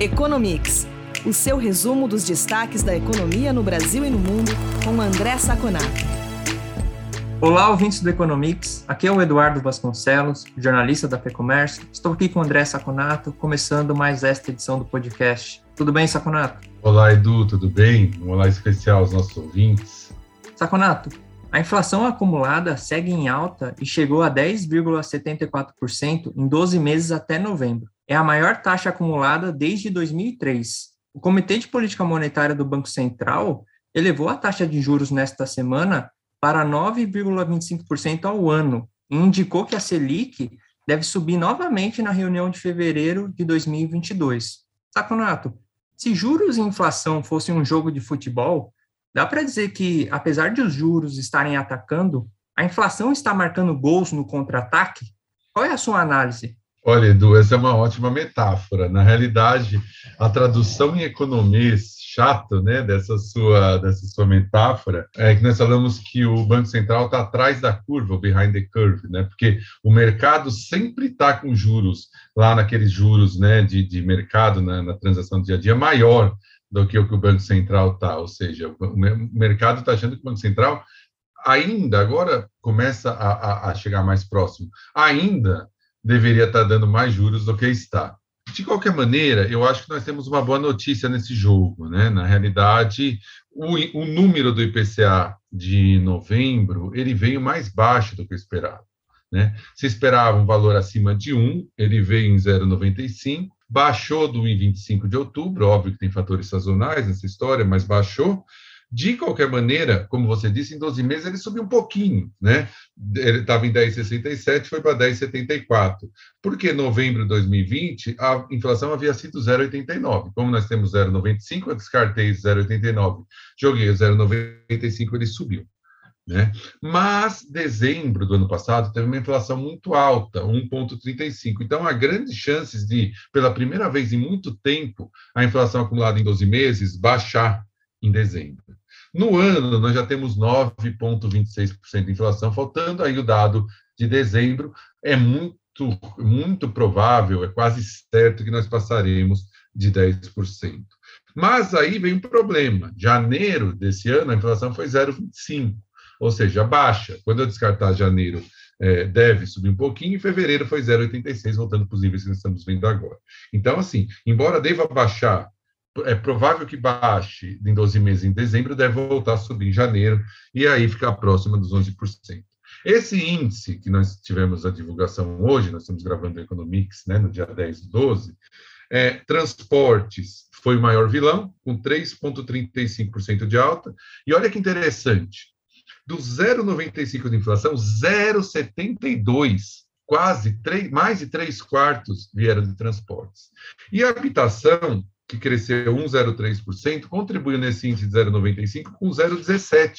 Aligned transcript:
Economics, 0.00 0.86
o 1.26 1.32
seu 1.32 1.56
resumo 1.56 2.06
dos 2.06 2.22
destaques 2.22 2.84
da 2.84 2.96
economia 2.96 3.52
no 3.52 3.64
Brasil 3.64 4.04
e 4.04 4.10
no 4.10 4.16
mundo, 4.16 4.52
com 4.84 5.00
André 5.00 5.36
Saconato. 5.38 6.06
Olá, 7.40 7.68
ouvintes 7.68 8.00
do 8.00 8.08
Economics. 8.08 8.84
Aqui 8.86 9.08
é 9.08 9.12
o 9.12 9.20
Eduardo 9.20 9.60
Vasconcelos, 9.60 10.44
jornalista 10.56 11.08
da 11.08 11.18
FEComércio. 11.18 11.84
Estou 11.92 12.12
aqui 12.12 12.28
com 12.28 12.38
o 12.38 12.44
André 12.44 12.64
Saconato, 12.64 13.32
começando 13.32 13.92
mais 13.92 14.22
esta 14.22 14.52
edição 14.52 14.78
do 14.78 14.84
podcast. 14.84 15.64
Tudo 15.74 15.92
bem, 15.92 16.06
Saconato? 16.06 16.68
Olá, 16.80 17.12
Edu, 17.12 17.44
tudo 17.44 17.68
bem? 17.68 18.12
Um 18.22 18.30
olá 18.30 18.46
especial 18.46 19.00
aos 19.00 19.12
nossos 19.12 19.36
ouvintes. 19.36 20.12
Saconato, 20.54 21.10
a 21.50 21.58
inflação 21.58 22.06
acumulada 22.06 22.76
segue 22.76 23.10
em 23.10 23.26
alta 23.26 23.74
e 23.80 23.84
chegou 23.84 24.22
a 24.22 24.30
10,74% 24.30 26.32
em 26.36 26.46
12 26.46 26.78
meses 26.78 27.10
até 27.10 27.36
novembro 27.36 27.90
é 28.08 28.16
a 28.16 28.24
maior 28.24 28.62
taxa 28.62 28.88
acumulada 28.88 29.52
desde 29.52 29.90
2003. 29.90 30.88
O 31.12 31.20
Comitê 31.20 31.58
de 31.58 31.68
Política 31.68 32.02
Monetária 32.04 32.54
do 32.54 32.64
Banco 32.64 32.88
Central 32.88 33.66
elevou 33.94 34.30
a 34.30 34.36
taxa 34.36 34.66
de 34.66 34.80
juros 34.80 35.10
nesta 35.10 35.46
semana 35.46 36.10
para 36.40 36.64
9,25% 36.64 38.24
ao 38.24 38.50
ano 38.50 38.88
e 39.10 39.16
indicou 39.16 39.66
que 39.66 39.76
a 39.76 39.80
Selic 39.80 40.58
deve 40.86 41.02
subir 41.02 41.36
novamente 41.36 42.00
na 42.00 42.10
reunião 42.10 42.48
de 42.48 42.58
fevereiro 42.58 43.30
de 43.34 43.44
2022. 43.44 44.60
Saconato, 44.90 45.52
se 45.96 46.14
juros 46.14 46.56
e 46.56 46.60
inflação 46.60 47.22
fossem 47.22 47.54
um 47.54 47.64
jogo 47.64 47.92
de 47.92 48.00
futebol, 48.00 48.72
dá 49.14 49.26
para 49.26 49.42
dizer 49.42 49.70
que, 49.70 50.08
apesar 50.10 50.48
de 50.48 50.62
os 50.62 50.72
juros 50.72 51.18
estarem 51.18 51.56
atacando, 51.56 52.26
a 52.56 52.64
inflação 52.64 53.12
está 53.12 53.34
marcando 53.34 53.76
gols 53.76 54.12
no 54.12 54.24
contra-ataque? 54.24 55.06
Qual 55.52 55.64
é 55.64 55.72
a 55.72 55.76
sua 55.76 56.00
análise? 56.00 56.57
Olha, 56.90 57.08
Edu, 57.08 57.36
essa 57.36 57.54
é 57.54 57.58
uma 57.58 57.76
ótima 57.76 58.10
metáfora. 58.10 58.88
Na 58.88 59.02
realidade, 59.02 59.78
a 60.18 60.26
tradução 60.30 60.96
em 60.96 61.02
economês 61.02 61.96
chato, 61.98 62.62
né, 62.62 62.82
dessa 62.82 63.18
sua 63.18 63.76
dessa 63.76 64.06
sua 64.06 64.24
metáfora, 64.24 65.06
é 65.14 65.36
que 65.36 65.42
nós 65.42 65.58
falamos 65.58 65.98
que 65.98 66.24
o 66.24 66.46
Banco 66.46 66.64
Central 66.64 67.04
está 67.04 67.20
atrás 67.20 67.60
da 67.60 67.74
curva, 67.74 68.18
behind 68.18 68.54
the 68.54 68.62
curve, 68.72 69.06
né, 69.10 69.24
porque 69.24 69.58
o 69.84 69.92
mercado 69.92 70.50
sempre 70.50 71.08
está 71.08 71.34
com 71.34 71.54
juros 71.54 72.08
lá 72.34 72.54
naqueles 72.54 72.90
juros, 72.90 73.38
né, 73.38 73.60
de, 73.60 73.86
de 73.86 74.00
mercado 74.00 74.62
na, 74.62 74.82
na 74.82 74.94
transação 74.94 75.40
do 75.40 75.44
dia 75.44 75.56
a 75.56 75.60
dia 75.60 75.74
maior 75.74 76.34
do 76.72 76.86
que 76.86 76.98
o 76.98 77.06
que 77.06 77.14
o 77.14 77.20
Banco 77.20 77.40
Central 77.40 77.92
está, 77.92 78.16
ou 78.16 78.28
seja, 78.28 78.74
o 78.80 78.96
mercado 78.96 79.80
está 79.80 79.92
achando 79.92 80.16
que 80.16 80.22
o 80.22 80.24
Banco 80.24 80.40
Central 80.40 80.82
ainda 81.44 82.00
agora 82.00 82.48
começa 82.62 83.10
a, 83.10 83.32
a, 83.32 83.70
a 83.72 83.74
chegar 83.74 84.02
mais 84.02 84.24
próximo, 84.24 84.70
ainda 84.94 85.68
deveria 86.08 86.44
estar 86.44 86.64
dando 86.64 86.86
mais 86.86 87.12
juros 87.12 87.44
do 87.44 87.54
que 87.54 87.66
está. 87.66 88.16
De 88.54 88.64
qualquer 88.64 88.96
maneira, 88.96 89.46
eu 89.46 89.62
acho 89.62 89.84
que 89.84 89.90
nós 89.90 90.02
temos 90.02 90.26
uma 90.26 90.40
boa 90.40 90.58
notícia 90.58 91.06
nesse 91.06 91.34
jogo. 91.34 91.86
Né? 91.86 92.08
Na 92.08 92.24
realidade, 92.24 93.20
o, 93.52 93.74
o 94.00 94.06
número 94.06 94.50
do 94.50 94.62
IPCA 94.62 95.36
de 95.52 95.98
novembro 95.98 96.92
ele 96.94 97.12
veio 97.12 97.42
mais 97.42 97.68
baixo 97.68 98.16
do 98.16 98.26
que 98.26 98.34
esperado. 98.34 98.82
Né? 99.30 99.54
Se 99.74 99.84
esperava 99.84 100.38
um 100.38 100.46
valor 100.46 100.76
acima 100.76 101.14
de 101.14 101.34
1, 101.34 101.68
ele 101.76 102.00
veio 102.00 102.32
em 102.32 102.36
0,95, 102.36 103.48
baixou 103.68 104.26
do 104.26 104.48
em 104.48 104.56
25 104.56 105.06
de 105.06 105.16
outubro, 105.18 105.66
óbvio 105.66 105.92
que 105.92 105.98
tem 105.98 106.10
fatores 106.10 106.46
sazonais 106.46 107.06
nessa 107.06 107.26
história, 107.26 107.66
mas 107.66 107.84
baixou, 107.84 108.42
de 108.90 109.16
qualquer 109.16 109.50
maneira, 109.50 110.06
como 110.08 110.26
você 110.26 110.50
disse, 110.50 110.74
em 110.74 110.78
12 110.78 111.02
meses 111.02 111.26
ele 111.26 111.36
subiu 111.36 111.62
um 111.62 111.68
pouquinho, 111.68 112.32
né? 112.40 112.68
Ele 113.16 113.40
estava 113.40 113.66
em 113.66 113.72
10,67, 113.72 114.66
foi 114.66 114.80
para 114.80 114.96
10,74. 114.96 115.96
Porque 116.42 116.70
em 116.70 116.74
novembro 116.74 117.22
de 117.22 117.28
2020 117.28 118.16
a 118.18 118.46
inflação 118.50 118.92
havia 118.92 119.12
sido 119.12 119.40
0,89. 119.40 120.32
Como 120.34 120.50
nós 120.50 120.66
temos 120.66 120.92
0,95, 120.92 121.68
eu 121.68 121.74
descartei 121.74 122.30
0,89, 122.30 123.24
joguei 123.60 123.88
0,95, 123.88 125.14
ele 125.14 125.26
subiu. 125.26 125.66
Né? 126.26 126.52
Mas 126.82 127.42
dezembro 127.42 128.26
do 128.26 128.34
ano 128.34 128.48
passado 128.48 128.92
teve 128.92 129.06
uma 129.06 129.16
inflação 129.16 129.56
muito 129.56 129.94
alta, 129.94 130.42
1,35. 130.42 131.62
Então 131.62 131.86
há 131.86 131.92
grandes 131.92 132.34
chances 132.34 132.86
de, 132.86 133.12
pela 133.32 133.52
primeira 133.52 133.88
vez 133.88 134.12
em 134.12 134.18
muito 134.18 134.54
tempo, 134.56 135.10
a 135.34 135.44
inflação 135.44 135.82
acumulada 135.82 136.20
em 136.20 136.24
12 136.24 136.44
meses 136.44 136.96
baixar 136.96 137.64
em 138.02 138.12
dezembro. 138.12 138.77
No 139.14 139.36
ano, 139.36 139.78
nós 139.78 139.94
já 139.94 140.04
temos 140.06 140.36
9,26% 140.36 142.04
de 142.04 142.12
inflação, 142.12 142.52
faltando 142.52 143.02
aí 143.02 143.18
o 143.18 143.22
dado 143.22 143.66
de 143.98 144.06
dezembro. 144.06 144.72
É 145.02 145.16
muito, 145.16 145.58
muito 146.18 146.68
provável, 146.68 147.44
é 147.44 147.48
quase 147.48 147.82
certo 147.82 148.44
que 148.44 148.50
nós 148.50 148.66
passaremos 148.66 149.44
de 149.74 149.90
10%. 149.90 150.84
Mas 151.34 151.74
aí 151.74 151.98
vem 151.98 152.14
um 152.14 152.20
problema. 152.20 152.92
Janeiro 152.96 153.72
desse 153.72 154.10
ano, 154.10 154.32
a 154.32 154.34
inflação 154.34 154.74
foi 154.74 154.86
0,25%, 154.86 155.76
ou 156.20 156.30
seja, 156.30 156.64
baixa. 156.64 157.18
Quando 157.24 157.40
eu 157.40 157.46
descartar 157.46 157.92
janeiro, 157.92 158.42
é, 158.80 159.04
deve 159.04 159.46
subir 159.46 159.68
um 159.68 159.76
pouquinho, 159.76 160.16
e 160.16 160.20
fevereiro 160.20 160.66
foi 160.66 160.80
0,86, 160.82 161.56
voltando 161.56 161.86
para 161.86 161.96
os 161.96 162.02
níveis 162.02 162.22
que 162.22 162.28
nós 162.28 162.38
estamos 162.38 162.64
vendo 162.64 162.86
agora. 162.86 163.16
Então, 163.52 163.78
assim, 163.78 164.06
embora 164.26 164.60
deva 164.60 164.86
baixar 164.86 165.48
é 166.06 166.14
provável 166.14 166.66
que 166.66 166.76
baixe 166.76 167.60
em 167.64 167.74
12 167.74 168.00
meses 168.00 168.24
em 168.24 168.32
dezembro, 168.32 168.76
deve 168.76 168.94
voltar 168.94 169.34
a 169.34 169.38
subir 169.38 169.68
em 169.68 169.72
janeiro, 169.72 170.22
e 170.54 170.66
aí 170.66 170.88
ficar 170.88 171.12
próxima 171.14 171.58
dos 171.58 171.72
11%. 171.72 172.42
Esse 172.84 173.16
índice 173.18 173.78
que 173.78 173.90
nós 173.90 174.16
tivemos 174.20 174.64
a 174.64 174.70
divulgação 174.70 175.42
hoje, 175.42 175.70
nós 175.70 175.82
estamos 175.82 176.02
gravando 176.02 176.38
o 176.38 176.42
Economics 176.42 177.04
né, 177.06 177.18
no 177.18 177.30
dia 177.30 177.46
10 177.46 177.80
e 177.80 177.90
12, 177.90 178.36
é, 178.90 179.10
transportes 179.26 180.48
foi 180.62 180.76
o 180.76 180.82
maior 180.82 181.08
vilão, 181.08 181.54
com 181.64 181.80
3,35% 181.80 183.46
de 183.46 183.56
alta, 183.56 183.94
e 184.26 184.34
olha 184.34 184.50
que 184.50 184.58
interessante, 184.58 185.54
do 186.06 186.16
0,95% 186.16 187.28
de 187.30 187.36
inflação, 187.36 187.74
0,72% 187.74 189.58
quase 190.08 190.58
três, 190.62 190.90
mais 190.90 191.18
de 191.18 191.26
três 191.26 191.60
quartos 191.60 192.30
vieram 192.34 192.62
de 192.62 192.74
transportes. 192.74 193.50
E 193.92 194.02
a 194.02 194.08
habitação 194.08 195.04
que 195.28 195.36
cresceu 195.36 195.94
1,03%, 195.94 197.06
contribuiu 197.06 197.58
nesse 197.58 197.86
índice 197.86 198.06
de 198.06 198.12
0,95% 198.12 198.84
com 198.94 199.10
0,17%. 199.10 199.92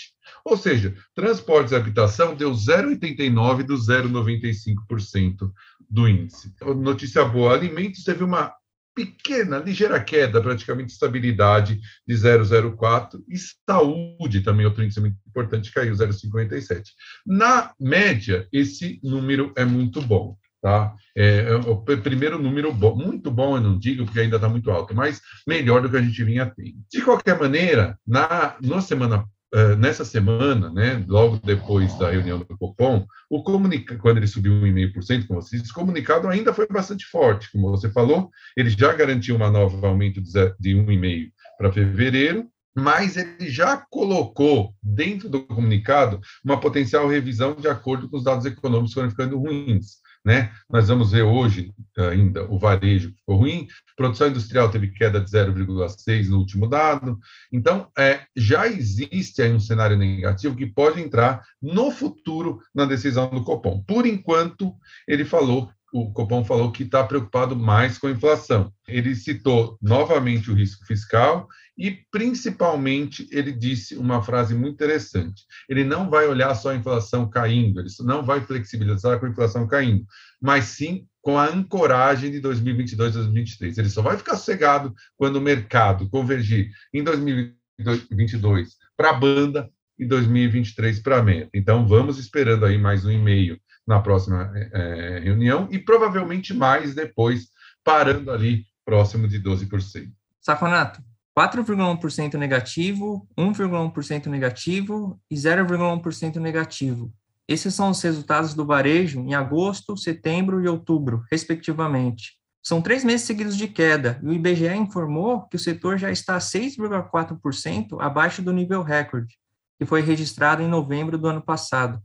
Ou 0.44 0.58
seja, 0.58 0.96
transportes 1.14 1.72
e 1.72 1.76
habitação 1.76 2.36
deu 2.36 2.52
0,89% 2.52 3.64
do 3.64 3.76
0,95% 3.76 5.52
do 5.88 6.10
índice. 6.10 6.52
Notícia 6.76 7.24
boa, 7.24 7.54
alimentos 7.54 8.04
teve 8.04 8.24
uma 8.24 8.52
pequena, 8.96 9.60
ligeira 9.60 10.04
queda, 10.04 10.42
praticamente 10.42 10.94
estabilidade 10.94 11.80
de 12.08 12.14
0,04 12.16 13.24
e 13.30 13.38
saúde, 13.38 14.42
também 14.42 14.66
outro 14.66 14.84
índice 14.84 15.00
muito 15.00 15.16
importante, 15.28 15.72
caiu 15.72 15.94
0,57. 15.94 16.84
Na 17.26 17.72
média, 17.80 18.48
esse 18.52 19.00
número 19.04 19.54
é 19.56 19.64
muito 19.64 20.02
bom. 20.02 20.36
Tá? 20.62 20.94
É, 21.16 21.52
é 21.52 21.56
o 21.56 21.78
primeiro 21.78 22.38
número 22.38 22.74
bom, 22.74 22.96
muito 22.96 23.32
bom, 23.32 23.56
eu 23.56 23.62
não 23.62 23.80
digo, 23.80 24.04
porque 24.04 24.20
ainda 24.20 24.36
está 24.36 24.50
muito 24.50 24.70
alto, 24.70 24.94
mas 24.94 25.22
melhor 25.48 25.82
do 25.82 25.90
que 25.90 25.96
a 25.96 26.02
gente 26.02 26.24
vinha 26.24 26.46
tendo. 26.46 26.76
De 26.92 27.02
qualquer 27.02 27.40
maneira, 27.40 27.98
na, 28.06 28.58
na 28.62 28.82
semana, 28.82 29.26
uh, 29.56 29.76
nessa 29.78 30.04
semana, 30.04 30.70
né, 30.70 31.04
logo 31.08 31.40
depois 31.44 31.98
da 31.98 32.10
reunião 32.12 32.40
do 32.40 32.58
Copom, 32.58 33.06
o 33.30 33.42
comunica, 33.42 33.98
quando 33.98 34.18
ele 34.18 34.28
subiu 34.28 34.52
1,5%, 34.54 35.28
como 35.28 35.42
você 35.42 35.58
disse, 35.58 35.72
o 35.72 35.76
comunicado 35.76 36.28
ainda 36.28 36.54
foi 36.54 36.68
bastante 36.68 37.06
forte, 37.06 37.50
como 37.54 37.72
você 37.72 37.90
falou, 37.90 38.30
ele 38.58 38.70
já 38.70 38.94
garantiu 38.94 39.38
uma 39.38 39.50
nova 39.50 39.88
aumento 39.88 40.22
de 40.22 40.76
1,5% 40.76 41.32
para 41.58 41.72
fevereiro, 41.72 42.50
mas 42.76 43.18
ele 43.18 43.50
já 43.50 43.78
colocou 43.90 44.74
dentro 44.82 45.30
do 45.30 45.42
comunicado 45.46 46.20
uma 46.44 46.60
potencial 46.60 47.08
revisão 47.08 47.56
de 47.56 47.68
acordo 47.68 48.10
com 48.10 48.18
os 48.18 48.24
dados 48.24 48.46
econômicos 48.46 48.92
que 48.92 48.96
foram 48.96 49.10
ficando 49.10 49.38
ruins. 49.38 49.98
Né? 50.26 50.52
Nós 50.70 50.90
vamos 50.90 51.12
ver 51.12 51.24
hoje 51.24 51.74
ainda 51.98 52.44
o 52.52 52.60
varejo 52.60 53.14
ficou 53.14 53.38
ruim, 53.38 53.68
produção 53.96 54.28
industrial 54.28 54.70
teve 54.70 54.90
queda 54.90 55.20
de 55.20 55.32
0,6 55.32 56.28
no 56.28 56.38
último 56.38 56.68
dado. 56.68 57.18
Então, 57.52 57.90
é, 57.98 58.22
já 58.36 58.68
existe 58.68 59.42
aí 59.42 59.54
um 59.54 59.60
cenário 59.60 59.98
negativo 59.98 60.56
que 60.56 60.66
pode 60.66 61.02
entrar 61.02 61.42
no 61.62 61.90
futuro 61.90 62.60
na 62.74 62.86
decisão 62.86 63.30
do 63.30 63.44
Copom. 63.44 63.82
Por 63.84 64.06
enquanto, 64.06 64.74
ele 65.08 65.26
falou 65.26 65.70
o 65.92 66.12
Copom 66.12 66.46
falou 66.46 66.72
que 66.72 66.84
está 66.84 67.04
preocupado 67.04 67.56
mais 67.56 67.98
com 67.98 68.06
a 68.08 68.12
inflação. 68.12 68.72
Ele 68.88 69.16
citou 69.16 69.76
novamente 69.82 70.52
o 70.52 70.54
risco 70.54 70.86
fiscal 70.86 71.48
e, 71.80 71.92
principalmente, 72.12 73.26
ele 73.32 73.54
disse 73.54 73.96
uma 73.96 74.22
frase 74.22 74.54
muito 74.54 74.74
interessante. 74.74 75.46
Ele 75.70 75.86
não 75.86 76.10
vai 76.10 76.28
olhar 76.28 76.54
só 76.54 76.72
a 76.72 76.76
inflação 76.76 77.30
caindo, 77.30 77.80
ele 77.80 77.88
não 78.02 78.22
vai 78.22 78.42
flexibilizar 78.42 79.18
com 79.18 79.26
a 79.26 79.30
inflação 79.30 79.66
caindo, 79.66 80.06
mas 80.42 80.66
sim 80.66 81.08
com 81.22 81.38
a 81.38 81.46
ancoragem 81.46 82.32
de 82.32 82.42
2022 82.42 83.14
2023. 83.14 83.78
Ele 83.78 83.90
só 83.90 84.02
vai 84.02 84.18
ficar 84.18 84.36
sossegado 84.36 84.94
quando 85.16 85.38
o 85.38 85.42
mercado 85.42 86.10
convergir 86.10 86.70
em 86.94 87.02
2022 87.02 88.76
para 88.98 89.12
a 89.12 89.14
banda 89.14 89.70
e 89.98 90.06
2023 90.06 91.00
para 91.00 91.20
a 91.20 91.24
meta. 91.24 91.50
Então, 91.54 91.88
vamos 91.88 92.20
esperando 92.20 92.66
aí 92.66 92.78
mais 92.78 93.06
um 93.06 93.12
e-mail 93.12 93.58
na 93.88 94.02
próxima 94.02 94.52
é, 94.56 95.22
reunião 95.24 95.70
e 95.72 95.80
provavelmente 95.80 96.54
mais 96.54 96.94
depois, 96.94 97.48
parando 97.86 98.32
ali 98.32 98.66
próximo 98.84 99.30
de 99.30 99.42
12%. 99.42 100.10
Saconato, 100.42 101.02
4,1% 101.40 102.34
negativo, 102.34 103.26
1,1% 103.38 104.26
negativo 104.26 105.18
e 105.32 105.36
0,1% 105.36 106.36
negativo. 106.36 107.14
Esses 107.48 107.74
são 107.74 107.92
os 107.92 108.02
resultados 108.02 108.54
do 108.54 108.66
varejo 108.66 109.22
em 109.22 109.34
agosto, 109.34 109.96
setembro 109.96 110.62
e 110.62 110.68
outubro, 110.68 111.24
respectivamente. 111.32 112.34
São 112.62 112.82
três 112.82 113.06
meses 113.06 113.26
seguidos 113.26 113.56
de 113.56 113.70
queda, 113.70 114.20
e 114.22 114.28
o 114.28 114.34
IBGE 114.34 114.76
informou 114.76 115.48
que 115.48 115.56
o 115.56 115.60
setor 115.60 115.98
já 115.98 116.12
está 116.12 116.38
6,4% 116.38 118.02
abaixo 118.02 118.42
do 118.42 118.52
nível 118.52 118.84
recorde, 118.84 119.38
que 119.80 119.86
foi 119.86 120.02
registrado 120.02 120.62
em 120.62 120.68
novembro 120.68 121.18
do 121.18 121.28
ano 121.28 121.42
passado. 121.42 122.04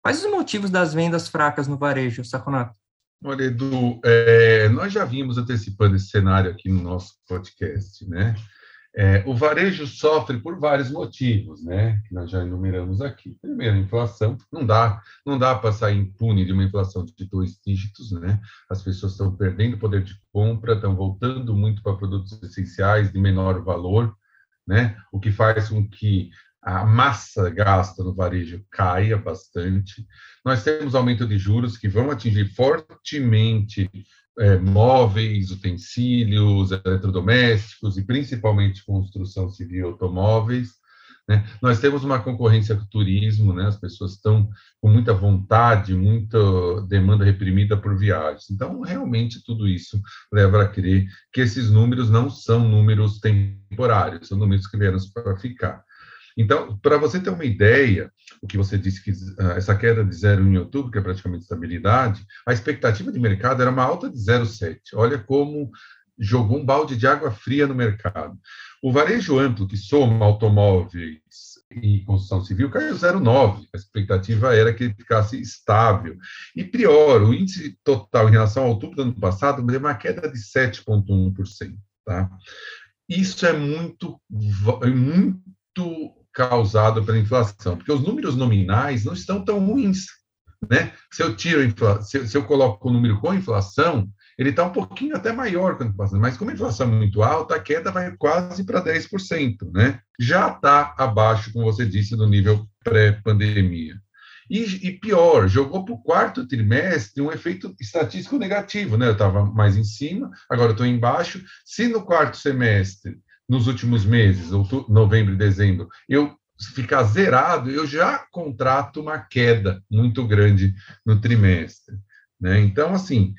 Quais 0.00 0.24
os 0.24 0.30
motivos 0.30 0.70
das 0.70 0.94
vendas 0.94 1.26
fracas 1.26 1.66
no 1.66 1.76
varejo, 1.76 2.24
Saconato? 2.24 2.78
Olha, 3.24 3.42
Edu, 3.42 4.00
é, 4.04 4.68
nós 4.68 4.92
já 4.92 5.04
vimos 5.04 5.36
antecipando 5.36 5.96
esse 5.96 6.06
cenário 6.06 6.52
aqui 6.52 6.70
no 6.70 6.80
nosso 6.80 7.14
podcast, 7.26 8.08
né? 8.08 8.36
É, 9.00 9.22
o 9.28 9.32
varejo 9.32 9.86
sofre 9.86 10.38
por 10.40 10.58
vários 10.58 10.90
motivos, 10.90 11.64
né? 11.64 12.02
Que 12.08 12.12
nós 12.12 12.28
já 12.28 12.42
enumeramos 12.42 13.00
aqui. 13.00 13.38
Primeiro, 13.40 13.76
inflação. 13.76 14.36
Não 14.52 14.66
dá, 14.66 15.00
não 15.24 15.38
dá 15.38 15.54
para 15.54 15.70
sair 15.70 15.96
impune 15.96 16.44
de 16.44 16.52
uma 16.52 16.64
inflação 16.64 17.04
de 17.04 17.24
dois 17.26 17.60
dígitos, 17.64 18.10
né? 18.10 18.40
As 18.68 18.82
pessoas 18.82 19.12
estão 19.12 19.36
perdendo 19.36 19.78
poder 19.78 20.02
de 20.02 20.20
compra, 20.32 20.74
estão 20.74 20.96
voltando 20.96 21.54
muito 21.54 21.80
para 21.80 21.94
produtos 21.94 22.42
essenciais 22.42 23.12
de 23.12 23.20
menor 23.20 23.62
valor, 23.62 24.12
né? 24.66 24.96
O 25.12 25.20
que 25.20 25.30
faz 25.30 25.68
com 25.68 25.88
que 25.88 26.30
a 26.60 26.84
massa 26.84 27.48
gasta 27.50 28.02
no 28.02 28.12
varejo 28.12 28.64
caia 28.68 29.16
bastante. 29.16 30.04
Nós 30.44 30.64
temos 30.64 30.96
aumento 30.96 31.24
de 31.24 31.38
juros 31.38 31.78
que 31.78 31.88
vão 31.88 32.10
atingir 32.10 32.52
fortemente 32.52 33.88
é, 34.38 34.56
móveis, 34.58 35.50
utensílios, 35.50 36.70
eletrodomésticos 36.70 37.98
e 37.98 38.04
principalmente 38.04 38.84
construção 38.84 39.48
civil 39.50 39.80
e 39.80 39.82
automóveis. 39.82 40.78
Né? 41.28 41.46
Nós 41.60 41.78
temos 41.78 42.04
uma 42.04 42.18
concorrência 42.18 42.74
com 42.74 42.82
o 42.82 42.88
turismo, 42.88 43.52
né? 43.52 43.66
as 43.66 43.76
pessoas 43.76 44.12
estão 44.12 44.48
com 44.80 44.88
muita 44.88 45.12
vontade, 45.12 45.94
muita 45.94 46.38
demanda 46.88 47.24
reprimida 47.24 47.76
por 47.76 47.98
viagens. 47.98 48.48
Então, 48.50 48.80
realmente, 48.80 49.44
tudo 49.44 49.68
isso 49.68 50.00
leva 50.32 50.62
a 50.62 50.68
crer 50.68 51.06
que 51.32 51.42
esses 51.42 51.70
números 51.70 52.08
não 52.08 52.30
são 52.30 52.66
números 52.66 53.20
temporários, 53.20 54.28
são 54.28 54.38
números 54.38 54.66
que 54.66 54.78
vieram 54.78 54.98
para 55.12 55.36
ficar. 55.36 55.84
Então, 56.38 56.78
para 56.78 56.96
você 56.96 57.18
ter 57.18 57.30
uma 57.30 57.44
ideia, 57.44 58.12
o 58.40 58.46
que 58.46 58.56
você 58.56 58.78
disse 58.78 59.02
que 59.02 59.10
uh, 59.10 59.50
essa 59.56 59.74
queda 59.74 60.04
de 60.04 60.14
zero 60.14 60.46
em 60.46 60.56
outubro, 60.56 60.88
que 60.88 60.98
é 60.98 61.00
praticamente 61.00 61.42
estabilidade, 61.42 62.24
a 62.46 62.52
expectativa 62.52 63.10
de 63.10 63.18
mercado 63.18 63.60
era 63.60 63.72
uma 63.72 63.82
alta 63.82 64.08
de 64.08 64.16
0,7. 64.16 64.78
Olha 64.94 65.18
como 65.18 65.68
jogou 66.16 66.58
um 66.58 66.64
balde 66.64 66.96
de 66.96 67.08
água 67.08 67.32
fria 67.32 67.66
no 67.66 67.74
mercado. 67.74 68.38
O 68.80 68.92
varejo 68.92 69.38
amplo, 69.38 69.66
que 69.66 69.76
soma 69.76 70.24
automóveis 70.24 71.18
e 71.72 72.04
construção 72.04 72.44
civil, 72.44 72.70
caiu 72.70 72.94
0,9. 72.94 73.66
A 73.74 73.76
expectativa 73.76 74.54
era 74.54 74.72
que 74.72 74.84
ele 74.84 74.94
ficasse 74.94 75.40
estável. 75.40 76.16
E 76.54 76.62
pior, 76.62 77.22
o 77.22 77.34
índice 77.34 77.76
total 77.82 78.28
em 78.28 78.32
relação 78.32 78.62
ao 78.62 78.70
outubro 78.70 78.94
do 78.94 79.02
ano 79.02 79.20
passado 79.20 79.60
deu 79.66 79.80
uma 79.80 79.94
queda 79.94 80.30
de 80.30 80.38
7,1%. 80.38 81.76
Tá? 82.04 82.30
Isso 83.08 83.44
é 83.44 83.52
muito, 83.52 84.20
é 84.82 84.86
muito 84.86 86.17
causado 86.38 87.04
pela 87.04 87.18
inflação, 87.18 87.76
porque 87.76 87.90
os 87.90 88.00
números 88.00 88.36
nominais 88.36 89.04
não 89.04 89.12
estão 89.12 89.44
tão 89.44 89.58
ruins, 89.58 90.06
né? 90.70 90.92
Se 91.12 91.20
eu 91.20 91.34
tiro 91.34 91.60
se, 92.00 92.28
se 92.28 92.36
eu 92.36 92.44
coloco 92.44 92.88
o 92.88 92.92
número 92.92 93.20
com 93.20 93.34
inflação, 93.34 94.08
ele 94.38 94.50
está 94.50 94.64
um 94.64 94.70
pouquinho 94.70 95.16
até 95.16 95.32
maior 95.32 95.76
que 95.76 95.82
a 95.82 95.86
inflação, 95.86 96.20
mas 96.20 96.36
como 96.36 96.52
a 96.52 96.54
inflação 96.54 96.86
é 96.86 96.90
muito 96.90 97.24
alta, 97.24 97.56
a 97.56 97.60
queda 97.60 97.90
vai 97.90 98.14
quase 98.16 98.62
para 98.64 98.84
10%, 98.84 99.72
né? 99.74 99.98
Já 100.16 100.48
está 100.48 100.94
abaixo, 100.96 101.52
como 101.52 101.64
você 101.64 101.84
disse, 101.84 102.16
do 102.16 102.28
nível 102.28 102.64
pré-pandemia. 102.84 103.96
E, 104.48 104.62
e, 104.86 104.92
pior, 104.92 105.48
jogou 105.48 105.84
para 105.84 105.94
o 105.94 106.02
quarto 106.02 106.46
trimestre 106.46 107.20
um 107.20 107.32
efeito 107.32 107.74
estatístico 107.80 108.38
negativo, 108.38 108.96
né? 108.96 109.08
Eu 109.08 109.12
estava 109.12 109.44
mais 109.44 109.76
em 109.76 109.84
cima, 109.84 110.30
agora 110.48 110.70
estou 110.70 110.86
embaixo. 110.86 111.44
Se 111.64 111.88
no 111.88 112.02
quarto 112.02 112.36
semestre 112.36 113.18
nos 113.48 113.66
últimos 113.66 114.04
meses, 114.04 114.52
outubro, 114.52 114.92
novembro 114.92 115.34
e 115.34 115.38
dezembro, 115.38 115.88
eu 116.08 116.36
ficar 116.74 117.04
zerado, 117.04 117.70
eu 117.70 117.86
já 117.86 118.18
contrato 118.30 119.00
uma 119.00 119.18
queda 119.18 119.82
muito 119.90 120.26
grande 120.26 120.74
no 121.06 121.20
trimestre. 121.20 121.96
Né? 122.40 122.60
Então, 122.60 122.92
assim, 122.92 123.34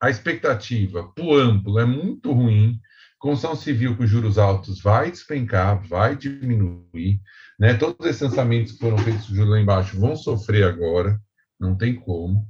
a 0.00 0.10
expectativa 0.10 1.12
para 1.14 1.24
o 1.24 1.34
amplo 1.34 1.78
é 1.78 1.84
muito 1.84 2.32
ruim, 2.32 2.80
construção 3.18 3.54
civil 3.54 3.96
com 3.96 4.06
juros 4.06 4.36
altos 4.36 4.80
vai 4.80 5.10
despencar, 5.10 5.86
vai 5.86 6.16
diminuir, 6.16 7.20
né? 7.58 7.74
todos 7.74 8.04
esses 8.06 8.22
lançamentos 8.22 8.72
que 8.72 8.78
foram 8.78 8.98
feitos 8.98 9.28
com 9.28 9.34
juros 9.34 9.50
lá 9.50 9.60
embaixo 9.60 10.00
vão 10.00 10.16
sofrer 10.16 10.64
agora, 10.64 11.20
não 11.60 11.76
tem 11.76 11.94
como. 11.94 12.46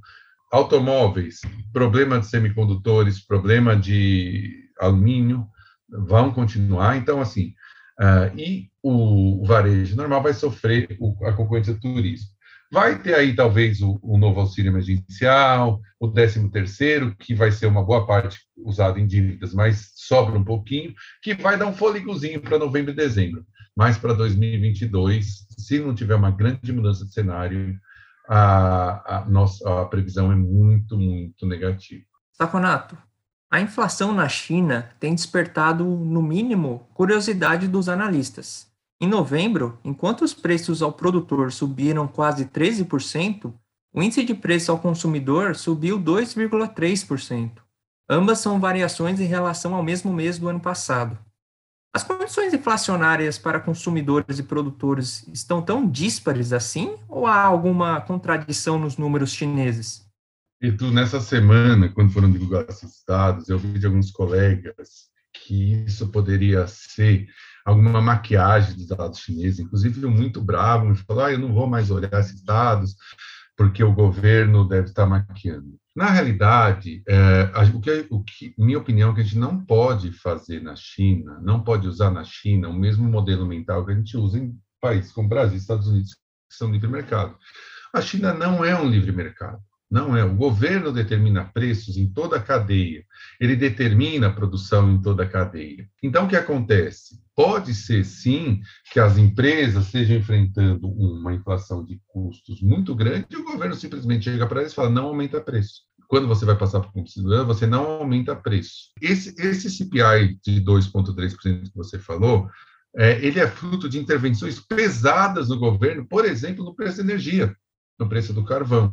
Automóveis, 0.51 1.41
problema 1.71 2.19
de 2.19 2.27
semicondutores, 2.27 3.23
problema 3.23 3.75
de 3.75 4.69
alumínio, 4.79 5.47
vão 5.93 6.31
continuar. 6.31 6.97
Então, 6.97 7.21
assim, 7.21 7.53
uh, 7.99 8.37
e 8.37 8.69
o, 8.81 9.45
varejo 9.45 9.95
normal 9.95 10.23
vai 10.23 10.33
sofrer 10.33 10.95
o, 10.99 11.15
a 11.25 11.33
concorrência 11.33 11.73
do 11.73 11.79
turismo. 11.79 12.27
Vai 12.71 12.97
ter 12.97 13.13
aí, 13.13 13.35
talvez, 13.35 13.81
o, 13.81 13.99
o 14.01 14.17
novo 14.17 14.39
auxílio 14.39 14.71
emergencial, 14.71 15.79
o 15.99 16.09
13 16.09 16.49
terceiro, 16.49 17.15
que 17.15 17.35
vai 17.35 17.51
ser 17.51 17.67
uma 17.67 17.83
boa 17.83 18.07
parte 18.07 18.39
usado 18.57 18.99
em 18.99 19.05
dívidas, 19.05 19.53
mas 19.53 19.91
sobra 19.95 20.37
um 20.37 20.43
pouquinho, 20.43 20.93
que 21.21 21.35
vai 21.35 21.55
dar 21.55 21.67
um 21.67 21.73
fôlegozinho 21.73 22.41
para 22.41 22.57
novembro 22.57 22.91
e 22.91 22.95
dezembro. 22.95 23.45
Mas 23.75 23.97
para 23.97 24.13
2022, 24.13 25.45
se 25.57 25.79
não 25.79 25.93
tiver 25.93 26.15
uma 26.15 26.31
grande 26.31 26.71
mudança 26.73 27.05
de 27.05 27.13
cenário, 27.13 27.79
a, 28.27 29.17
a, 29.17 29.25
nossa, 29.25 29.81
a 29.81 29.85
previsão 29.85 30.31
é 30.31 30.35
muito, 30.35 30.97
muito 30.97 31.45
negativa. 31.45 32.03
Saconato, 32.31 32.97
a 33.53 33.61
inflação 33.61 34.11
na 34.11 34.27
China 34.27 34.89
tem 34.99 35.13
despertado, 35.13 35.85
no 35.85 36.23
mínimo, 36.23 36.87
curiosidade 36.91 37.67
dos 37.67 37.87
analistas. 37.87 38.65
Em 38.99 39.07
novembro, 39.07 39.77
enquanto 39.83 40.23
os 40.23 40.33
preços 40.33 40.81
ao 40.81 40.91
produtor 40.91 41.51
subiram 41.51 42.07
quase 42.07 42.45
13%, 42.45 43.53
o 43.93 44.01
índice 44.01 44.23
de 44.23 44.33
preço 44.33 44.71
ao 44.71 44.79
consumidor 44.79 45.55
subiu 45.55 45.99
2,3%. 45.99 47.51
Ambas 48.09 48.39
são 48.39 48.59
variações 48.59 49.19
em 49.19 49.25
relação 49.25 49.75
ao 49.75 49.83
mesmo 49.83 50.11
mês 50.11 50.39
do 50.39 50.49
ano 50.49 50.59
passado. 50.59 51.15
As 51.95 52.03
condições 52.03 52.55
inflacionárias 52.55 53.37
para 53.37 53.59
consumidores 53.59 54.39
e 54.39 54.43
produtores 54.43 55.27
estão 55.27 55.61
tão 55.61 55.87
díspares 55.87 56.53
assim 56.53 56.95
ou 57.07 57.27
há 57.27 57.43
alguma 57.43 58.01
contradição 58.01 58.79
nos 58.79 58.97
números 58.97 59.31
chineses? 59.31 60.02
E 60.63 60.71
tu, 60.71 60.89
nessa 60.91 61.19
semana, 61.19 61.89
quando 61.89 62.13
foram 62.13 62.31
divulgados 62.31 62.81
esses 62.81 63.03
dados, 63.05 63.49
eu 63.49 63.59
vi 63.59 63.77
de 63.77 63.85
alguns 63.85 64.11
colegas 64.11 65.09
que 65.33 65.73
isso 65.85 66.09
poderia 66.09 66.65
ser 66.67 67.27
alguma 67.65 68.01
maquiagem 68.01 68.77
dos 68.77 68.87
dados 68.87 69.19
chineses, 69.19 69.59
inclusive 69.59 69.99
muito 70.05 70.41
bravo, 70.41 70.85
me 70.85 70.95
falou, 70.95 71.25
ah, 71.25 71.33
eu 71.33 71.39
não 71.39 71.53
vou 71.53 71.67
mais 71.67 71.91
olhar 71.91 72.17
esses 72.17 72.41
dados, 72.41 72.95
porque 73.57 73.83
o 73.83 73.91
governo 73.91 74.65
deve 74.65 74.87
estar 74.87 75.05
maquiando. 75.05 75.75
Na 75.93 76.09
realidade, 76.09 77.03
é, 77.09 77.51
o, 77.75 77.81
que, 77.81 78.07
o 78.09 78.23
que, 78.23 78.55
minha 78.57 78.77
opinião 78.77 79.11
é 79.11 79.15
que 79.15 79.19
a 79.19 79.23
gente 79.25 79.37
não 79.37 79.65
pode 79.65 80.13
fazer 80.13 80.61
na 80.61 80.77
China, 80.77 81.41
não 81.41 81.61
pode 81.61 81.89
usar 81.89 82.09
na 82.09 82.23
China 82.23 82.69
o 82.69 82.73
mesmo 82.73 83.03
modelo 83.03 83.45
mental 83.45 83.85
que 83.85 83.91
a 83.91 83.95
gente 83.95 84.15
usa 84.15 84.39
em 84.39 84.57
países 84.79 85.11
como 85.11 85.27
Brasil 85.27 85.57
Estados 85.57 85.89
Unidos, 85.89 86.13
que 86.13 86.55
são 86.55 86.71
livre 86.71 86.87
mercado. 86.87 87.37
A 87.93 87.99
China 87.99 88.33
não 88.33 88.63
é 88.63 88.79
um 88.79 88.89
livre 88.89 89.11
mercado. 89.11 89.61
Não 89.93 90.17
é. 90.17 90.23
O 90.23 90.35
governo 90.35 90.91
determina 90.91 91.45
preços 91.45 91.97
em 91.97 92.11
toda 92.11 92.37
a 92.37 92.41
cadeia. 92.41 93.05
Ele 93.39 93.55
determina 93.55 94.25
a 94.25 94.33
produção 94.33 94.91
em 94.91 94.99
toda 94.99 95.21
a 95.21 95.29
cadeia. 95.29 95.87
Então, 96.01 96.25
o 96.25 96.27
que 96.27 96.35
acontece? 96.35 97.21
Pode 97.35 97.75
ser, 97.75 98.03
sim, 98.03 98.59
que 98.91 98.99
as 98.99 99.19
empresas 99.19 99.85
estejam 99.85 100.17
enfrentando 100.17 100.87
uma 100.87 101.31
inflação 101.31 101.85
de 101.85 102.01
custos 102.07 102.59
muito 102.59 102.95
grande 102.95 103.27
e 103.29 103.35
o 103.35 103.43
governo 103.43 103.75
simplesmente 103.75 104.23
chega 104.23 104.47
para 104.47 104.61
eles 104.61 104.71
e 104.71 104.75
fala: 104.75 104.89
não 104.89 105.09
aumenta 105.09 105.39
preço. 105.39 105.81
Quando 106.07 106.27
você 106.27 106.43
vai 106.43 106.57
passar 106.57 106.79
para 106.79 106.89
o 106.89 106.93
consumidor, 106.93 107.45
você 107.45 107.67
não 107.67 107.85
aumenta 107.85 108.35
preço. 108.35 108.89
Esse, 108.99 109.35
esse 109.37 109.69
CPI 109.69 110.39
de 110.43 110.59
2,3% 110.59 111.65
que 111.65 111.75
você 111.75 111.99
falou, 111.99 112.49
é, 112.97 113.23
ele 113.23 113.39
é 113.39 113.47
fruto 113.47 113.87
de 113.87 113.99
intervenções 113.99 114.59
pesadas 114.59 115.49
no 115.49 115.59
governo, 115.59 116.03
por 116.03 116.25
exemplo, 116.25 116.65
no 116.65 116.75
preço 116.75 116.97
da 116.97 117.03
energia, 117.03 117.55
no 117.99 118.09
preço 118.09 118.33
do 118.33 118.43
carvão. 118.43 118.91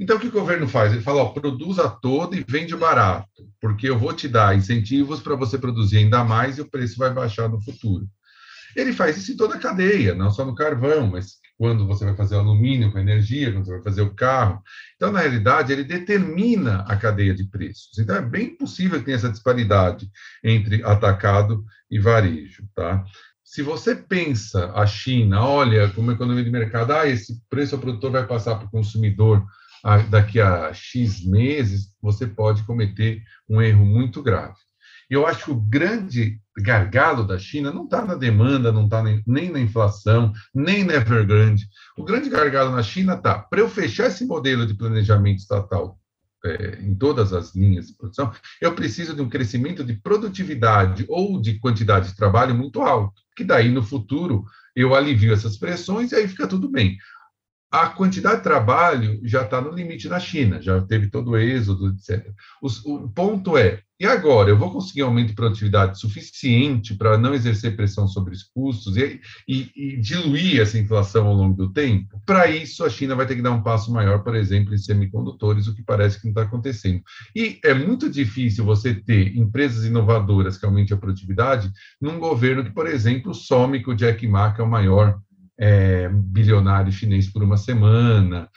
Então, 0.00 0.16
o 0.16 0.20
que 0.20 0.28
o 0.28 0.32
governo 0.32 0.66
faz? 0.66 0.94
Ele 0.94 1.02
fala, 1.02 1.22
ó, 1.22 1.26
produza 1.26 1.86
todo 1.86 2.34
e 2.34 2.42
vende 2.48 2.74
barato, 2.74 3.46
porque 3.60 3.86
eu 3.86 3.98
vou 3.98 4.14
te 4.14 4.26
dar 4.26 4.56
incentivos 4.56 5.20
para 5.20 5.36
você 5.36 5.58
produzir 5.58 5.98
ainda 5.98 6.24
mais 6.24 6.56
e 6.56 6.62
o 6.62 6.70
preço 6.70 6.96
vai 6.96 7.12
baixar 7.12 7.50
no 7.50 7.60
futuro. 7.62 8.08
Ele 8.74 8.94
faz 8.94 9.18
isso 9.18 9.32
em 9.32 9.36
toda 9.36 9.56
a 9.56 9.58
cadeia, 9.58 10.14
não 10.14 10.30
só 10.30 10.42
no 10.42 10.54
carvão, 10.54 11.08
mas 11.08 11.34
quando 11.58 11.86
você 11.86 12.06
vai 12.06 12.16
fazer 12.16 12.36
alumínio 12.36 12.90
com 12.90 12.98
energia, 12.98 13.52
quando 13.52 13.66
você 13.66 13.72
vai 13.72 13.82
fazer 13.82 14.00
o 14.00 14.14
carro. 14.14 14.62
Então, 14.96 15.12
na 15.12 15.20
realidade, 15.20 15.70
ele 15.70 15.84
determina 15.84 16.82
a 16.88 16.96
cadeia 16.96 17.34
de 17.34 17.44
preços. 17.44 17.98
Então, 17.98 18.16
é 18.16 18.22
bem 18.22 18.56
possível 18.56 18.98
que 19.00 19.04
tenha 19.04 19.16
essa 19.16 19.28
disparidade 19.28 20.08
entre 20.42 20.82
atacado 20.82 21.62
e 21.90 21.98
varejo, 21.98 22.66
tá? 22.74 23.04
Se 23.44 23.60
você 23.60 23.94
pensa 23.94 24.72
a 24.74 24.86
China, 24.86 25.44
olha 25.44 25.90
como 25.90 26.12
economia 26.12 26.44
de 26.44 26.50
mercado, 26.50 26.92
ah, 26.92 27.06
esse 27.06 27.42
preço 27.50 27.74
ao 27.74 27.80
produtor 27.80 28.12
vai 28.12 28.26
passar 28.26 28.54
para 28.54 28.66
o 28.66 28.70
consumidor 28.70 29.44
daqui 30.08 30.40
a 30.40 30.72
X 30.72 31.24
meses, 31.24 31.92
você 32.00 32.26
pode 32.26 32.62
cometer 32.64 33.22
um 33.48 33.60
erro 33.60 33.84
muito 33.84 34.22
grave. 34.22 34.56
Eu 35.08 35.26
acho 35.26 35.46
que 35.46 35.50
o 35.50 35.60
grande 35.60 36.40
gargalo 36.56 37.26
da 37.26 37.36
China 37.36 37.72
não 37.72 37.84
está 37.84 38.04
na 38.04 38.14
demanda, 38.14 38.70
não 38.70 38.84
está 38.84 39.02
nem, 39.02 39.22
nem, 39.26 39.50
na 39.50 39.58
inflação, 39.58 40.32
nem 40.54 40.84
na 40.84 40.94
Evergrande. 40.94 41.66
O 41.96 42.04
grande 42.04 42.30
gargalo 42.30 42.70
na 42.70 42.82
China 42.82 43.14
está, 43.14 43.38
para 43.38 43.60
eu 43.60 43.68
fechar 43.68 44.06
esse 44.06 44.24
modelo 44.24 44.64
de 44.64 44.74
planejamento 44.74 45.38
estatal 45.38 45.98
é, 46.44 46.78
em 46.80 46.94
todas 46.94 47.32
as 47.32 47.54
linhas 47.56 47.88
de 47.88 47.96
produção, 47.96 48.32
eu 48.60 48.72
preciso 48.72 49.14
de 49.14 49.20
um 49.20 49.28
crescimento 49.28 49.82
de 49.82 49.94
produtividade 49.94 51.04
ou 51.08 51.40
de 51.40 51.58
quantidade 51.58 52.08
de 52.08 52.16
trabalho 52.16 52.54
muito 52.54 52.80
alto, 52.80 53.20
que 53.36 53.42
daí 53.42 53.68
no 53.68 53.82
futuro 53.82 54.44
eu 54.76 54.94
alivio 54.94 55.32
essas 55.32 55.58
pressões 55.58 56.12
e 56.12 56.14
aí 56.14 56.28
fica 56.28 56.46
tudo 56.46 56.68
bem 56.68 56.96
a 57.70 57.88
quantidade 57.88 58.38
de 58.38 58.42
trabalho 58.42 59.20
já 59.22 59.42
está 59.42 59.60
no 59.60 59.70
limite 59.70 60.08
na 60.08 60.18
China, 60.18 60.60
já 60.60 60.80
teve 60.80 61.08
todo 61.08 61.30
o 61.30 61.36
êxodo, 61.36 61.88
etc. 61.88 62.32
o 62.62 63.08
ponto 63.08 63.56
é, 63.56 63.82
e 64.00 64.06
agora? 64.06 64.48
Eu 64.48 64.56
vou 64.56 64.72
conseguir 64.72 65.02
um 65.02 65.08
aumento 65.08 65.28
de 65.28 65.34
produtividade 65.34 66.00
suficiente 66.00 66.94
para 66.94 67.18
não 67.18 67.34
exercer 67.34 67.76
pressão 67.76 68.08
sobre 68.08 68.32
os 68.32 68.42
custos 68.42 68.96
e, 68.96 69.20
e, 69.46 69.70
e 69.76 69.96
diluir 69.98 70.58
essa 70.58 70.78
inflação 70.78 71.26
ao 71.26 71.34
longo 71.34 71.54
do 71.54 71.70
tempo? 71.70 72.18
Para 72.24 72.48
isso, 72.48 72.82
a 72.82 72.88
China 72.88 73.14
vai 73.14 73.26
ter 73.26 73.36
que 73.36 73.42
dar 73.42 73.50
um 73.50 73.62
passo 73.62 73.92
maior, 73.92 74.24
por 74.24 74.34
exemplo, 74.34 74.74
em 74.74 74.78
semicondutores, 74.78 75.66
o 75.66 75.74
que 75.74 75.82
parece 75.82 76.18
que 76.18 76.24
não 76.24 76.30
está 76.30 76.42
acontecendo. 76.44 77.02
E 77.36 77.60
é 77.62 77.74
muito 77.74 78.08
difícil 78.08 78.64
você 78.64 78.94
ter 78.94 79.36
empresas 79.36 79.84
inovadoras 79.84 80.56
que 80.56 80.64
aumentem 80.64 80.96
a 80.96 81.00
produtividade 81.00 81.70
num 82.00 82.18
governo 82.18 82.64
que, 82.64 82.72
por 82.72 82.86
exemplo, 82.86 83.34
some 83.34 83.82
que 83.82 83.90
o 83.90 83.94
Jack 83.94 84.26
Ma, 84.26 84.50
que 84.54 84.62
é 84.62 84.64
o 84.64 84.70
maior 84.70 85.20
é, 85.60 86.08
bilionário 86.08 86.90
chinês 86.90 87.30
por 87.30 87.42
uma 87.42 87.58
semana, 87.58 88.48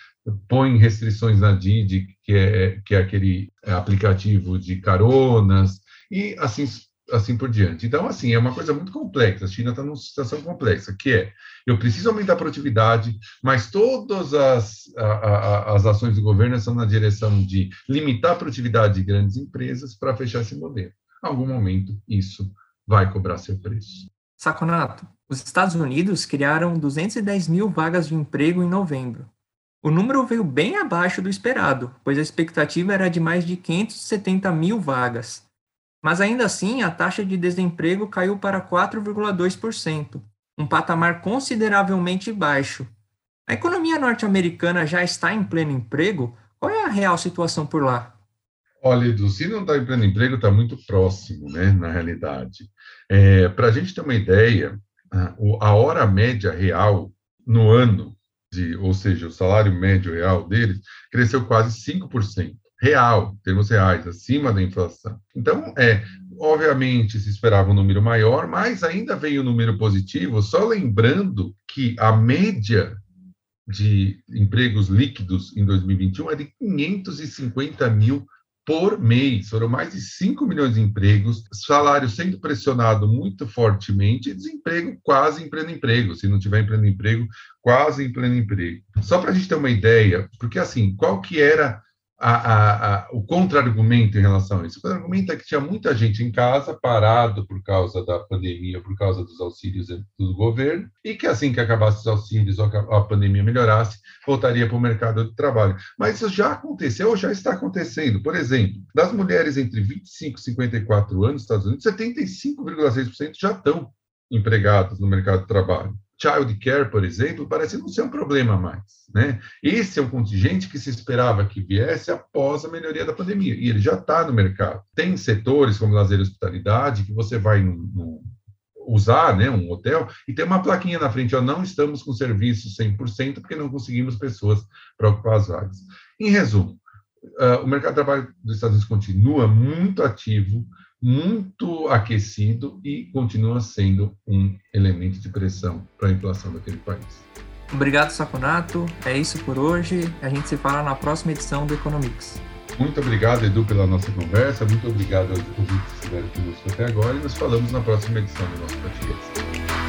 põe 0.48 0.78
restrições 0.78 1.42
na 1.42 1.52
Didi, 1.52 2.08
que 2.24 2.34
é, 2.34 2.82
que 2.86 2.96
é 2.96 3.00
aquele 3.00 3.52
aplicativo 3.66 4.58
de 4.58 4.78
caronas, 4.78 5.82
e 6.10 6.34
assim, 6.40 6.66
assim 7.12 7.38
por 7.38 7.50
diante. 7.50 7.86
Então, 7.86 8.08
assim, 8.08 8.34
é 8.34 8.40
uma 8.40 8.54
coisa 8.54 8.74
muito 8.74 8.92
complexa. 8.92 9.44
A 9.44 9.50
China 9.50 9.72
está 9.72 9.84
numa 9.84 9.98
situação 9.98 10.42
complexa, 10.42 10.96
que 10.98 11.12
é, 11.12 11.34
eu 11.68 11.78
preciso 11.78 12.10
aumentar 12.10 12.34
a 12.34 12.38
produtividade, 12.38 13.18
mas 13.44 13.70
todas 13.70 14.34
as, 14.34 14.84
a, 14.96 15.06
a, 15.06 15.76
as 15.76 15.86
ações 15.86 16.16
do 16.16 16.22
governo 16.22 16.58
são 16.58 16.74
na 16.74 16.86
direção 16.86 17.44
de 17.44 17.70
limitar 17.90 18.32
a 18.32 18.36
produtividade 18.36 18.96
de 18.96 19.04
grandes 19.04 19.36
empresas 19.36 19.94
para 19.94 20.16
fechar 20.16 20.42
esse 20.42 20.56
modelo. 20.56 20.94
Em 21.24 21.28
algum 21.28 21.48
momento, 21.48 21.94
isso 22.08 22.50
vai 22.88 23.12
cobrar 23.12 23.38
seu 23.38 23.58
preço. 23.60 24.13
Saconato, 24.44 25.08
os 25.30 25.42
Estados 25.42 25.74
Unidos 25.74 26.26
criaram 26.26 26.78
210 26.78 27.48
mil 27.48 27.70
vagas 27.70 28.10
de 28.10 28.14
emprego 28.14 28.62
em 28.62 28.68
novembro. 28.68 29.26
O 29.82 29.90
número 29.90 30.26
veio 30.26 30.44
bem 30.44 30.76
abaixo 30.76 31.22
do 31.22 31.30
esperado, 31.30 31.96
pois 32.04 32.18
a 32.18 32.22
expectativa 32.22 32.94
era 32.94 33.10
de 33.10 33.22
mais 33.22 33.46
de 33.46 33.56
570 33.56 34.52
mil 34.52 34.82
vagas. 34.82 35.46
Mas 36.04 36.20
ainda 36.20 36.46
assim, 36.46 36.84
a 36.84 36.92
taxa 36.92 37.24
de 37.24 37.38
desemprego 37.38 38.06
caiu 38.10 38.38
para 38.38 38.60
4,2%, 38.60 40.22
um 40.58 40.68
patamar 40.68 41.22
consideravelmente 41.22 42.30
baixo. 42.34 42.86
A 43.48 43.54
economia 43.54 43.98
norte-americana 43.98 44.86
já 44.86 45.02
está 45.02 45.34
em 45.34 45.42
pleno 45.42 45.72
emprego? 45.72 46.36
Qual 46.60 46.70
é 46.70 46.84
a 46.84 46.90
real 46.90 47.18
situação 47.18 47.66
por 47.66 47.82
lá? 47.82 48.13
Olha, 48.86 49.08
Edu, 49.08 49.30
se 49.30 49.48
não 49.48 49.62
está 49.62 49.78
em 49.78 50.06
emprego, 50.06 50.36
está 50.36 50.52
muito 50.52 50.76
próximo, 50.86 51.50
né, 51.50 51.72
na 51.72 51.90
realidade. 51.90 52.70
É, 53.10 53.48
Para 53.48 53.68
a 53.68 53.72
gente 53.72 53.96
ter 53.96 54.02
uma 54.02 54.14
ideia, 54.14 54.78
a 55.62 55.74
hora 55.74 56.06
média 56.06 56.52
real 56.52 57.10
no 57.48 57.72
ano, 57.72 58.14
de, 58.52 58.76
ou 58.76 58.94
seja, 58.94 59.28
o 59.28 59.32
salário 59.32 59.74
médio 59.74 60.14
real 60.14 60.50
deles, 60.50 60.82
cresceu 61.10 61.46
quase 61.46 61.80
5%. 61.80 62.58
Real, 62.82 63.34
em 63.34 63.44
termos 63.44 63.70
reais, 63.70 64.06
acima 64.06 64.52
da 64.52 64.62
inflação. 64.62 65.18
Então, 65.34 65.74
é, 65.78 66.04
obviamente, 66.38 67.18
se 67.18 67.30
esperava 67.30 67.72
um 67.72 67.74
número 67.74 68.02
maior, 68.02 68.46
mas 68.48 68.84
ainda 68.84 69.16
veio 69.16 69.42
um 69.42 69.46
número 69.46 69.78
positivo, 69.78 70.42
só 70.42 70.68
lembrando 70.68 71.56
que 71.70 71.96
a 71.98 72.12
média 72.12 72.98
de 73.66 74.20
empregos 74.30 74.90
líquidos 74.90 75.56
em 75.56 75.64
2021 75.64 76.32
é 76.32 76.36
de 76.36 76.46
550 76.60 77.90
mil 77.92 78.26
por 78.66 79.00
mês. 79.00 79.50
Foram 79.50 79.68
mais 79.68 79.94
de 79.94 80.02
5 80.02 80.46
milhões 80.46 80.76
de 80.76 80.82
empregos, 80.82 81.44
salário 81.52 82.10
sendo 82.10 82.40
pressionado 82.40 83.08
muito 83.08 83.48
fortemente 83.48 84.34
desemprego 84.34 84.98
quase 85.04 85.44
em 85.44 85.50
pleno 85.50 85.72
emprego. 85.72 86.16
Se 86.16 86.28
não 86.28 86.40
tiver 86.40 86.62
em 86.62 86.66
pleno 86.66 86.86
emprego, 86.86 87.28
quase 87.62 88.04
em 88.04 88.12
pleno 88.12 88.36
emprego. 88.36 88.82
Só 89.02 89.20
para 89.20 89.32
a 89.32 89.34
gente 89.34 89.48
ter 89.48 89.56
uma 89.56 89.70
ideia, 89.70 90.30
porque 90.40 90.60
assim, 90.60 90.96
qual 90.96 91.22
que 91.22 91.42
era 91.42 91.82
a, 92.26 92.96
a, 92.96 93.10
o 93.12 93.22
contra-argumento 93.22 94.18
em 94.18 94.22
relação 94.22 94.62
a 94.62 94.66
isso. 94.66 94.80
O 94.80 94.82
contra-argumento 94.82 95.34
é 95.34 95.36
que 95.36 95.46
tinha 95.46 95.60
muita 95.60 95.94
gente 95.94 96.24
em 96.24 96.32
casa, 96.32 96.74
parado 96.74 97.46
por 97.46 97.62
causa 97.62 98.06
da 98.06 98.18
pandemia, 98.20 98.82
por 98.82 98.96
causa 98.96 99.26
dos 99.26 99.42
auxílios 99.42 99.88
do 100.18 100.34
governo, 100.34 100.90
e 101.04 101.16
que 101.16 101.28
assim 101.28 101.52
que 101.52 101.60
acabasse 101.60 102.00
os 102.00 102.08
auxílios 102.08 102.60
ou 102.60 102.66
a 102.66 103.02
pandemia 103.04 103.44
melhorasse, 103.44 104.00
voltaria 104.26 104.66
para 104.66 104.78
o 104.78 104.80
mercado 104.80 105.26
de 105.26 105.36
trabalho. 105.36 105.76
Mas 106.00 106.16
isso 106.16 106.30
já 106.30 106.54
aconteceu 106.54 107.10
ou 107.10 107.18
já 107.18 107.30
está 107.30 107.54
acontecendo. 107.54 108.24
Por 108.24 108.36
exemplo, 108.36 108.82
das 108.96 109.12
mulheres 109.12 109.58
entre 109.58 109.82
25 109.82 110.40
e 110.40 110.42
54 110.42 111.24
anos 111.26 111.34
nos 111.34 111.42
Estados 111.42 111.66
Unidos, 111.66 111.84
75,6% 111.84 113.34
já 113.38 113.52
estão 113.52 113.92
empregados 114.32 114.98
no 114.98 115.08
mercado 115.08 115.42
de 115.42 115.48
trabalho 115.48 115.94
child 116.24 116.56
care, 116.56 116.90
por 116.90 117.04
exemplo, 117.04 117.48
parece 117.48 117.78
não 117.78 117.90
ser 117.90 118.04
um 118.04 118.10
problema 118.10 118.58
mais. 118.58 118.82
Né? 119.14 119.40
Esse 119.62 120.00
é 120.00 120.02
um 120.02 120.10
contingente 120.10 120.70
que 120.70 120.80
se 120.80 120.90
esperava 120.90 121.46
que 121.46 121.62
viesse 121.62 122.10
após 122.10 122.64
a 122.64 122.70
melhoria 122.70 123.06
da 123.06 123.14
pandemia, 123.14 123.54
e 123.54 123.70
ele 123.70 123.80
já 123.80 123.96
está 123.96 124.26
no 124.26 124.34
mercado. 124.34 124.82
Tem 124.96 125.18
setores 125.18 125.78
como 125.78 125.94
lazer 125.94 126.20
e 126.20 126.22
hospitalidade 126.22 127.04
que 127.04 127.14
você 127.14 127.38
vai 127.38 127.64
usar 128.88 129.36
né, 129.36 129.50
um 129.50 129.70
hotel 129.72 130.08
e 130.28 130.34
tem 130.34 130.46
uma 130.46 130.62
plaquinha 130.62 131.00
na 131.00 131.10
frente, 131.10 131.36
ó, 131.36 131.42
não 131.42 131.64
estamos 131.64 132.04
com 132.04 132.12
serviço 132.12 132.70
100% 132.82 133.36
porque 133.36 133.56
não 133.56 133.70
conseguimos 133.70 134.16
pessoas 134.16 134.60
para 134.98 135.10
ocupar 135.10 135.36
as 135.36 135.48
vagas. 135.48 135.78
Em 136.20 136.30
resumo, 136.30 136.78
uh, 137.40 137.64
o 137.64 137.68
mercado 137.68 137.92
de 137.92 137.96
trabalho 137.96 138.34
dos 138.44 138.56
Estados 138.56 138.76
Unidos 138.76 138.90
continua 138.90 139.48
muito 139.48 140.04
ativo, 140.04 140.66
muito 141.04 141.90
aquecido 141.90 142.80
e 142.82 143.10
continua 143.12 143.60
sendo 143.60 144.16
um 144.26 144.56
elemento 144.74 145.20
de 145.20 145.28
pressão 145.28 145.86
para 146.00 146.08
a 146.08 146.12
inflação 146.14 146.54
daquele 146.54 146.78
país. 146.78 147.22
Obrigado, 147.74 148.12
Saconato. 148.12 148.86
É 149.06 149.18
isso 149.18 149.38
por 149.44 149.60
hoje. 149.60 150.10
A 150.22 150.30
gente 150.30 150.48
se 150.48 150.56
fala 150.56 150.82
na 150.82 150.96
próxima 150.96 151.34
edição 151.34 151.68
do 151.68 151.74
Economics. 151.74 152.42
Muito 152.80 153.02
obrigado, 153.02 153.44
Edu, 153.44 153.66
pela 153.66 153.86
nossa 153.86 154.10
conversa. 154.14 154.64
Muito 154.64 154.88
obrigado 154.88 155.32
aos 155.32 155.40
ouvintes 155.40 155.92
que 155.92 155.96
estiveram 155.96 156.28
conosco 156.30 156.70
até 156.72 156.86
agora. 156.86 157.16
E 157.16 157.20
nos 157.20 157.34
falamos 157.34 157.72
na 157.72 157.82
próxima 157.82 158.20
edição 158.20 158.46
do 158.52 158.62
nosso 158.62 158.78
podcast. 158.78 159.83